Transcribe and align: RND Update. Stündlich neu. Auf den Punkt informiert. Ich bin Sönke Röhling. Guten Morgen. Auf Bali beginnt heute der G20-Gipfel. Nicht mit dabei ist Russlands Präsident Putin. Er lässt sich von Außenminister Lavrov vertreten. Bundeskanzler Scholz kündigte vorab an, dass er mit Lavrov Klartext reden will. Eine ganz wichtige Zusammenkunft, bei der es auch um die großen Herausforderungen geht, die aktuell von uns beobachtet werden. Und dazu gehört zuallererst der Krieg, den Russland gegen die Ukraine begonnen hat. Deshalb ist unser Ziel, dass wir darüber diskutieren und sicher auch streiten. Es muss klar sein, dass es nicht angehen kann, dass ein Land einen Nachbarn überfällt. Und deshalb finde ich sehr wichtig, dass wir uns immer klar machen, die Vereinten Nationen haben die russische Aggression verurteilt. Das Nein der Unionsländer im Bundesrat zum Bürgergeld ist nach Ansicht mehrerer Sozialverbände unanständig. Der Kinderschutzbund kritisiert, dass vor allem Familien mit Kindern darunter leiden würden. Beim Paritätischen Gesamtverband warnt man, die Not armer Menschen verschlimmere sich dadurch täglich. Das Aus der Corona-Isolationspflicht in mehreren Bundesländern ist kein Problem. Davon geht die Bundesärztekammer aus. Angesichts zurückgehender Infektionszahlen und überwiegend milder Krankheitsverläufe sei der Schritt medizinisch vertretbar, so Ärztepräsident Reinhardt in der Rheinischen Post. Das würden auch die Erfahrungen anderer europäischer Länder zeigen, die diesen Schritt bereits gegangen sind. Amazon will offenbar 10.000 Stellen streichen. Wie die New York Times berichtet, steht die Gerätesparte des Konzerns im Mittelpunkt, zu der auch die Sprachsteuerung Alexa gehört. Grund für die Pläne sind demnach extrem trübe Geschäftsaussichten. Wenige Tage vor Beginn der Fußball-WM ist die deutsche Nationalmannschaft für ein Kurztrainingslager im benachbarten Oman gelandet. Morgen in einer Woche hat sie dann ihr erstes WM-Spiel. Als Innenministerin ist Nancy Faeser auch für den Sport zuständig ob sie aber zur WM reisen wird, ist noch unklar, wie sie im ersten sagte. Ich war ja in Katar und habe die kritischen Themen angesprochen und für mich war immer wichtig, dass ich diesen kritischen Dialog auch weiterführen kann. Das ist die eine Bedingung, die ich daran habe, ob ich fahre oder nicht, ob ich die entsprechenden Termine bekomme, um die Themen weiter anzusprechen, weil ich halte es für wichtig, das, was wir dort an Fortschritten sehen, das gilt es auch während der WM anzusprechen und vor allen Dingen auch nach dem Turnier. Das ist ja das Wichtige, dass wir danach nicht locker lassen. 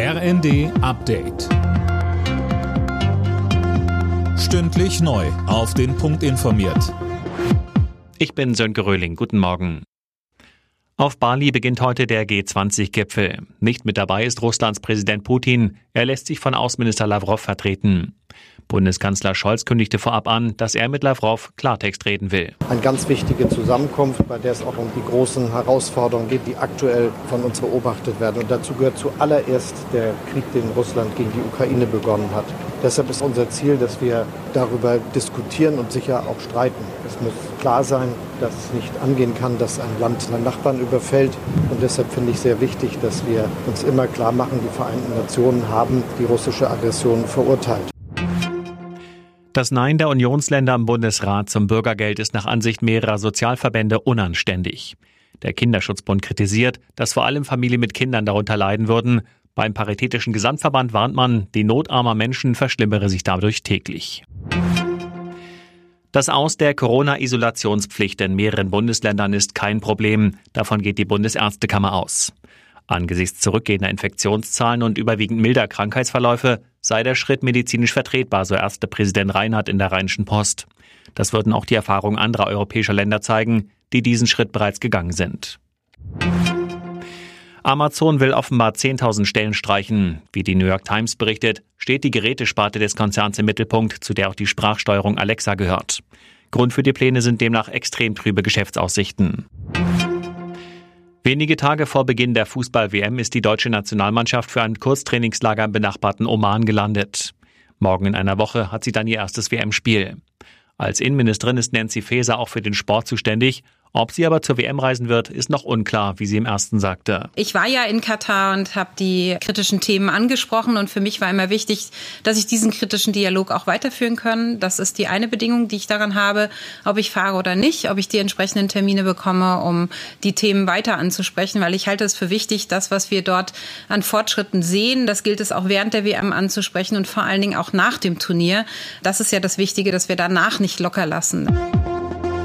RND 0.00 0.70
Update. 0.80 1.48
Stündlich 4.38 5.00
neu. 5.00 5.26
Auf 5.48 5.74
den 5.74 5.96
Punkt 5.96 6.22
informiert. 6.22 6.94
Ich 8.18 8.32
bin 8.32 8.54
Sönke 8.54 8.86
Röhling. 8.86 9.16
Guten 9.16 9.38
Morgen. 9.38 9.82
Auf 10.96 11.18
Bali 11.18 11.50
beginnt 11.50 11.80
heute 11.80 12.06
der 12.06 12.28
G20-Gipfel. 12.28 13.38
Nicht 13.58 13.84
mit 13.86 13.98
dabei 13.98 14.24
ist 14.24 14.40
Russlands 14.40 14.78
Präsident 14.78 15.24
Putin. 15.24 15.78
Er 15.94 16.04
lässt 16.04 16.28
sich 16.28 16.38
von 16.38 16.54
Außenminister 16.54 17.08
Lavrov 17.08 17.40
vertreten. 17.40 18.14
Bundeskanzler 18.68 19.34
Scholz 19.34 19.64
kündigte 19.64 19.98
vorab 19.98 20.28
an, 20.28 20.54
dass 20.58 20.74
er 20.74 20.88
mit 20.88 21.02
Lavrov 21.02 21.52
Klartext 21.56 22.04
reden 22.04 22.30
will. 22.30 22.52
Eine 22.68 22.80
ganz 22.80 23.08
wichtige 23.08 23.48
Zusammenkunft, 23.48 24.28
bei 24.28 24.38
der 24.38 24.52
es 24.52 24.62
auch 24.62 24.76
um 24.76 24.90
die 24.94 25.10
großen 25.10 25.50
Herausforderungen 25.50 26.28
geht, 26.28 26.46
die 26.46 26.56
aktuell 26.56 27.10
von 27.28 27.42
uns 27.42 27.60
beobachtet 27.60 28.20
werden. 28.20 28.42
Und 28.42 28.50
dazu 28.50 28.74
gehört 28.74 28.98
zuallererst 28.98 29.74
der 29.92 30.12
Krieg, 30.30 30.44
den 30.52 30.68
Russland 30.76 31.16
gegen 31.16 31.32
die 31.32 31.40
Ukraine 31.40 31.86
begonnen 31.86 32.28
hat. 32.34 32.44
Deshalb 32.82 33.10
ist 33.10 33.22
unser 33.22 33.48
Ziel, 33.50 33.76
dass 33.76 34.00
wir 34.00 34.26
darüber 34.52 34.98
diskutieren 35.14 35.78
und 35.78 35.90
sicher 35.90 36.24
auch 36.28 36.38
streiten. 36.40 36.84
Es 37.06 37.20
muss 37.20 37.32
klar 37.60 37.82
sein, 37.82 38.08
dass 38.40 38.52
es 38.52 38.72
nicht 38.74 38.92
angehen 39.02 39.34
kann, 39.34 39.58
dass 39.58 39.80
ein 39.80 39.98
Land 39.98 40.28
einen 40.32 40.44
Nachbarn 40.44 40.78
überfällt. 40.78 41.32
Und 41.70 41.82
deshalb 41.82 42.12
finde 42.12 42.32
ich 42.32 42.38
sehr 42.38 42.60
wichtig, 42.60 42.98
dass 43.00 43.26
wir 43.26 43.48
uns 43.66 43.82
immer 43.82 44.06
klar 44.06 44.32
machen, 44.32 44.60
die 44.62 44.76
Vereinten 44.76 45.18
Nationen 45.18 45.68
haben 45.68 46.04
die 46.18 46.24
russische 46.24 46.70
Aggression 46.70 47.24
verurteilt. 47.24 47.88
Das 49.52 49.70
Nein 49.70 49.98
der 49.98 50.08
Unionsländer 50.08 50.74
im 50.74 50.84
Bundesrat 50.84 51.48
zum 51.48 51.66
Bürgergeld 51.66 52.18
ist 52.18 52.34
nach 52.34 52.44
Ansicht 52.44 52.82
mehrerer 52.82 53.18
Sozialverbände 53.18 54.00
unanständig. 54.00 54.96
Der 55.42 55.52
Kinderschutzbund 55.52 56.22
kritisiert, 56.22 56.80
dass 56.96 57.12
vor 57.14 57.24
allem 57.24 57.44
Familien 57.44 57.80
mit 57.80 57.94
Kindern 57.94 58.26
darunter 58.26 58.56
leiden 58.56 58.88
würden. 58.88 59.22
Beim 59.54 59.74
Paritätischen 59.74 60.32
Gesamtverband 60.32 60.92
warnt 60.92 61.14
man, 61.14 61.48
die 61.54 61.64
Not 61.64 61.90
armer 61.90 62.14
Menschen 62.14 62.54
verschlimmere 62.54 63.08
sich 63.08 63.22
dadurch 63.24 63.62
täglich. 63.62 64.24
Das 66.12 66.28
Aus 66.28 66.56
der 66.56 66.74
Corona-Isolationspflicht 66.74 68.20
in 68.20 68.34
mehreren 68.34 68.70
Bundesländern 68.70 69.32
ist 69.32 69.54
kein 69.54 69.80
Problem. 69.80 70.36
Davon 70.52 70.82
geht 70.82 70.98
die 70.98 71.04
Bundesärztekammer 71.04 71.92
aus. 71.92 72.32
Angesichts 72.88 73.40
zurückgehender 73.40 73.90
Infektionszahlen 73.90 74.82
und 74.82 74.96
überwiegend 74.96 75.40
milder 75.40 75.68
Krankheitsverläufe 75.68 76.62
sei 76.80 77.02
der 77.02 77.14
Schritt 77.14 77.42
medizinisch 77.42 77.92
vertretbar, 77.92 78.46
so 78.46 78.54
Ärztepräsident 78.54 79.34
Reinhardt 79.34 79.68
in 79.68 79.78
der 79.78 79.92
Rheinischen 79.92 80.24
Post. 80.24 80.66
Das 81.14 81.34
würden 81.34 81.52
auch 81.52 81.66
die 81.66 81.74
Erfahrungen 81.74 82.18
anderer 82.18 82.46
europäischer 82.46 82.94
Länder 82.94 83.20
zeigen, 83.20 83.70
die 83.92 84.02
diesen 84.02 84.26
Schritt 84.26 84.52
bereits 84.52 84.80
gegangen 84.80 85.12
sind. 85.12 85.60
Amazon 87.62 88.20
will 88.20 88.32
offenbar 88.32 88.72
10.000 88.72 89.26
Stellen 89.26 89.52
streichen. 89.52 90.22
Wie 90.32 90.42
die 90.42 90.54
New 90.54 90.64
York 90.64 90.84
Times 90.84 91.16
berichtet, 91.16 91.62
steht 91.76 92.04
die 92.04 92.10
Gerätesparte 92.10 92.78
des 92.78 92.96
Konzerns 92.96 93.38
im 93.38 93.44
Mittelpunkt, 93.44 94.02
zu 94.02 94.14
der 94.14 94.30
auch 94.30 94.34
die 94.34 94.46
Sprachsteuerung 94.46 95.18
Alexa 95.18 95.54
gehört. 95.54 96.00
Grund 96.50 96.72
für 96.72 96.82
die 96.82 96.94
Pläne 96.94 97.20
sind 97.20 97.42
demnach 97.42 97.68
extrem 97.68 98.14
trübe 98.14 98.42
Geschäftsaussichten. 98.42 99.44
Wenige 101.28 101.56
Tage 101.56 101.84
vor 101.84 102.06
Beginn 102.06 102.32
der 102.32 102.46
Fußball-WM 102.46 103.18
ist 103.18 103.34
die 103.34 103.42
deutsche 103.42 103.68
Nationalmannschaft 103.68 104.50
für 104.50 104.62
ein 104.62 104.78
Kurztrainingslager 104.78 105.64
im 105.64 105.72
benachbarten 105.72 106.24
Oman 106.24 106.64
gelandet. 106.64 107.34
Morgen 107.78 108.06
in 108.06 108.14
einer 108.14 108.38
Woche 108.38 108.72
hat 108.72 108.82
sie 108.82 108.92
dann 108.92 109.06
ihr 109.06 109.18
erstes 109.18 109.52
WM-Spiel. 109.52 110.16
Als 110.78 111.00
Innenministerin 111.00 111.58
ist 111.58 111.74
Nancy 111.74 112.00
Faeser 112.00 112.38
auch 112.38 112.48
für 112.48 112.62
den 112.62 112.72
Sport 112.72 113.08
zuständig 113.08 113.62
ob 113.92 114.12
sie 114.12 114.26
aber 114.26 114.42
zur 114.42 114.58
WM 114.58 114.78
reisen 114.78 115.08
wird, 115.08 115.28
ist 115.28 115.50
noch 115.50 115.64
unklar, 115.64 116.18
wie 116.18 116.26
sie 116.26 116.36
im 116.36 116.46
ersten 116.46 116.80
sagte. 116.80 117.30
Ich 117.34 117.54
war 117.54 117.66
ja 117.66 117.84
in 117.84 118.00
Katar 118.00 118.54
und 118.54 118.74
habe 118.74 118.90
die 118.98 119.36
kritischen 119.40 119.80
Themen 119.80 120.08
angesprochen 120.08 120.76
und 120.76 120.90
für 120.90 121.00
mich 121.00 121.20
war 121.20 121.30
immer 121.30 121.50
wichtig, 121.50 121.88
dass 122.22 122.38
ich 122.38 122.46
diesen 122.46 122.70
kritischen 122.70 123.12
Dialog 123.12 123.50
auch 123.50 123.66
weiterführen 123.66 124.16
kann. 124.16 124.60
Das 124.60 124.78
ist 124.78 124.98
die 124.98 125.06
eine 125.06 125.28
Bedingung, 125.28 125.68
die 125.68 125.76
ich 125.76 125.86
daran 125.86 126.14
habe, 126.14 126.50
ob 126.84 126.98
ich 126.98 127.10
fahre 127.10 127.36
oder 127.36 127.54
nicht, 127.54 127.90
ob 127.90 127.98
ich 127.98 128.08
die 128.08 128.18
entsprechenden 128.18 128.68
Termine 128.68 129.02
bekomme, 129.02 129.60
um 129.60 129.88
die 130.22 130.34
Themen 130.34 130.66
weiter 130.66 130.96
anzusprechen, 130.96 131.60
weil 131.60 131.74
ich 131.74 131.88
halte 131.88 132.04
es 132.04 132.14
für 132.14 132.30
wichtig, 132.30 132.68
das, 132.68 132.90
was 132.90 133.10
wir 133.10 133.22
dort 133.22 133.52
an 133.88 134.02
Fortschritten 134.02 134.62
sehen, 134.62 135.06
das 135.06 135.22
gilt 135.22 135.40
es 135.40 135.52
auch 135.52 135.68
während 135.68 135.94
der 135.94 136.04
WM 136.04 136.32
anzusprechen 136.32 136.96
und 136.96 137.06
vor 137.06 137.22
allen 137.22 137.40
Dingen 137.40 137.56
auch 137.56 137.72
nach 137.72 137.98
dem 137.98 138.18
Turnier. 138.18 138.66
Das 139.02 139.20
ist 139.20 139.32
ja 139.32 139.40
das 139.40 139.58
Wichtige, 139.58 139.92
dass 139.92 140.08
wir 140.08 140.16
danach 140.16 140.60
nicht 140.60 140.80
locker 140.80 141.06
lassen. 141.06 141.48